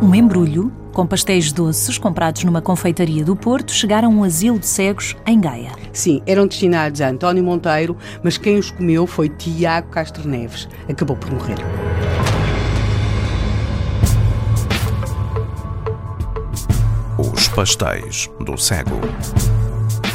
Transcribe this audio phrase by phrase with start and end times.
[0.00, 4.66] Um embrulho com pastéis doces comprados numa confeitaria do Porto chegaram a um asilo de
[4.66, 5.72] cegos em Gaia.
[5.92, 10.68] Sim, eram destinados a António Monteiro, mas quem os comeu foi Tiago Castro Neves.
[10.88, 11.56] Acabou por morrer.
[17.18, 19.00] Os pastéis do cego.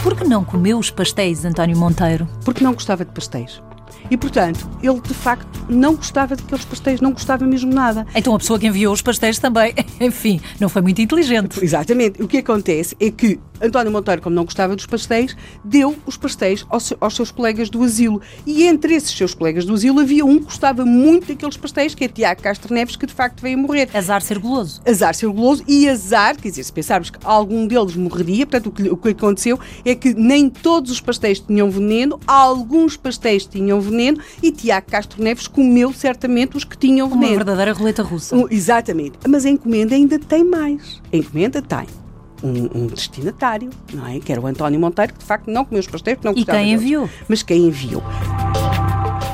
[0.02, 2.28] Por que não comeu os pastéis, António Monteiro?
[2.46, 3.62] Porque não gostava de pastéis.
[4.10, 8.06] E, portanto, ele de facto não gostava daqueles pastéis, não gostava mesmo nada.
[8.16, 11.64] Então a pessoa que enviou os pastéis também, enfim, não foi muito inteligente.
[11.64, 12.22] Exatamente.
[12.22, 16.66] O que acontece é que António Monteiro, como não gostava dos pastéis, deu os pastéis
[16.70, 18.22] aos, aos, seus colegas do asilo.
[18.46, 22.04] E entre esses seus colegas do asilo havia um que gostava muito daqueles pastéis, que
[22.04, 23.90] é Tiago Castro Neves, que de facto veio morrer.
[23.94, 24.82] Azar ser goloso.
[24.86, 28.72] Azar ser goloso e azar, quer dizer, se pensarmos que algum deles morreria, portanto o
[28.72, 33.80] que, o que aconteceu é que nem todos os pastéis tinham veneno, alguns pastéis tinham
[33.80, 33.93] veneno
[34.42, 37.28] e Tiago Castro Neves comeu certamente os que tinham veneno.
[37.28, 38.36] Uma verdadeira roleta russa.
[38.36, 39.18] Um, exatamente.
[39.28, 41.02] Mas a encomenda ainda tem mais.
[41.12, 41.86] A encomenda tem
[42.44, 44.20] um, um, destinatário, não é?
[44.20, 46.74] Que era o António Monteiro, que de facto não comeu os pastéis, não E quem
[46.74, 47.10] enviou?
[47.28, 48.04] Mas quem enviou?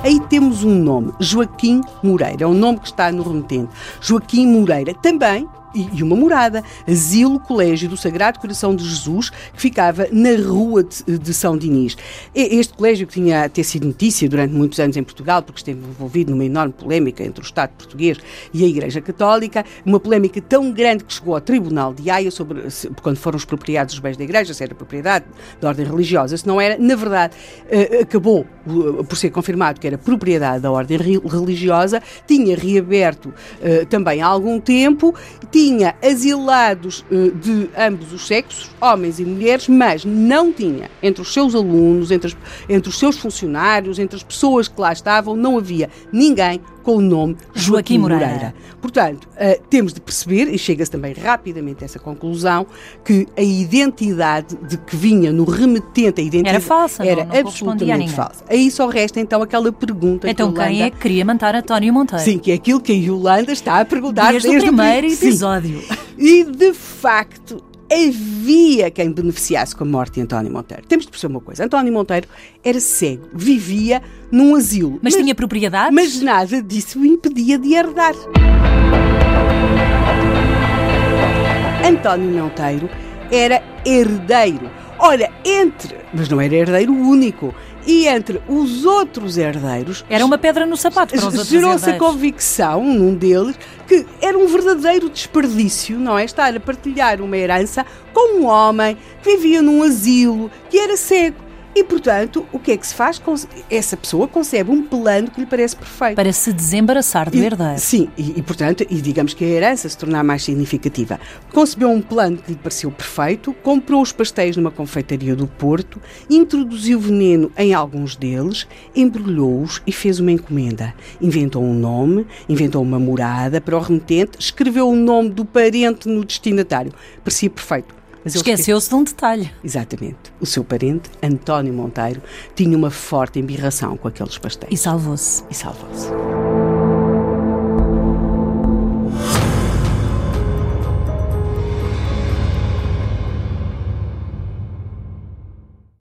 [0.04, 3.70] Aí temos um nome, Joaquim Moreira, é um nome que está no remetente.
[4.00, 10.08] Joaquim Moreira, também e uma morada, Asilo Colégio do Sagrado Coração de Jesus, que ficava
[10.12, 11.96] na rua de, São Dinis.
[12.34, 16.32] Este colégio que tinha até sido notícia durante muitos anos em Portugal, porque esteve envolvido
[16.32, 18.18] numa enorme polémica entre o Estado português
[18.54, 22.64] e a Igreja Católica, uma polémica tão grande que chegou ao Tribunal de Haia sobre
[23.02, 25.26] quando foram expropriados os bens da Igreja, se era propriedade
[25.62, 27.36] da ordem religiosa, se não era, na verdade,
[27.70, 33.86] eh, acabou eh, por ser confirmado que era propriedade da ordem religiosa, tinha reaberto eh,
[33.86, 35.14] também há algum tempo,
[35.52, 35.59] tinha
[36.02, 40.90] asilados uh, de ambos os sexos, homens e mulheres, mas não tinha.
[41.02, 44.92] Entre os seus alunos, entre, as, entre os seus funcionários, entre as pessoas que lá
[44.92, 48.26] estavam, não havia ninguém com o nome Joaquim, Joaquim Moreira.
[48.26, 48.56] Moreira.
[48.82, 52.66] Portanto, uh, temos de perceber, e chega-se também rapidamente a essa conclusão,
[53.06, 57.40] que a identidade de que vinha no remetente, a identidade era falsa, era não, não
[57.42, 58.44] absolutamente falsa.
[58.50, 62.24] Aí só resta então aquela pergunta então, que quem é que queria matar António Monteiro?
[62.24, 65.82] Sim, que é aquilo que a Yolanda está a perguntar desde, desde o primeiro episódio.
[65.82, 65.96] Sim.
[66.18, 70.84] E de facto, havia quem beneficiasse com a morte de António Monteiro.
[70.88, 72.28] Temos de perceber uma coisa: António Monteiro
[72.64, 74.02] era cego, vivia
[74.32, 75.00] num asilo.
[75.02, 75.94] Mas, mas tinha propriedade?
[75.94, 78.14] Mas nada disso o impedia de herdar.
[81.86, 82.90] António Monteiro
[83.32, 84.70] era herdeiro.
[85.00, 85.96] Ora, entre.
[86.14, 87.56] Mas não era herdeiro único
[87.88, 90.06] e entre os outros herdeiros.
[90.10, 93.56] Era uma pedra no sapato para os outros Gerou-se a convicção, num deles,
[93.88, 96.26] que era um verdadeiro desperdício, não é?
[96.26, 101.49] Estar a partilhar uma herança com um homem que vivia num asilo, que era cego
[101.76, 103.22] e, portanto, o que é que se faz?
[103.70, 106.16] Essa pessoa concebe um plano que lhe parece perfeito.
[106.16, 107.80] Para se desembaraçar do herdeiro.
[107.80, 111.20] Sim, e, e, portanto, e digamos que a herança se tornar mais significativa.
[111.54, 117.00] Concebeu um plano que lhe pareceu perfeito, comprou os pastéis numa confeitaria do Porto, introduziu
[117.00, 120.94] veneno em alguns deles, embrulhou-os e fez uma encomenda.
[121.22, 126.26] Inventou um nome, inventou uma morada para o remetente, escreveu o nome do parente no
[126.26, 126.92] destinatário.
[127.24, 127.99] Parecia perfeito.
[128.26, 129.52] Esqueceu-se de um detalhe.
[129.64, 130.34] Exatamente.
[130.40, 132.22] O seu parente, António Monteiro,
[132.56, 134.74] tinha uma forte embirração com aqueles pastéis.
[134.74, 135.44] E salvou-se.
[135.50, 136.10] E salvou-se.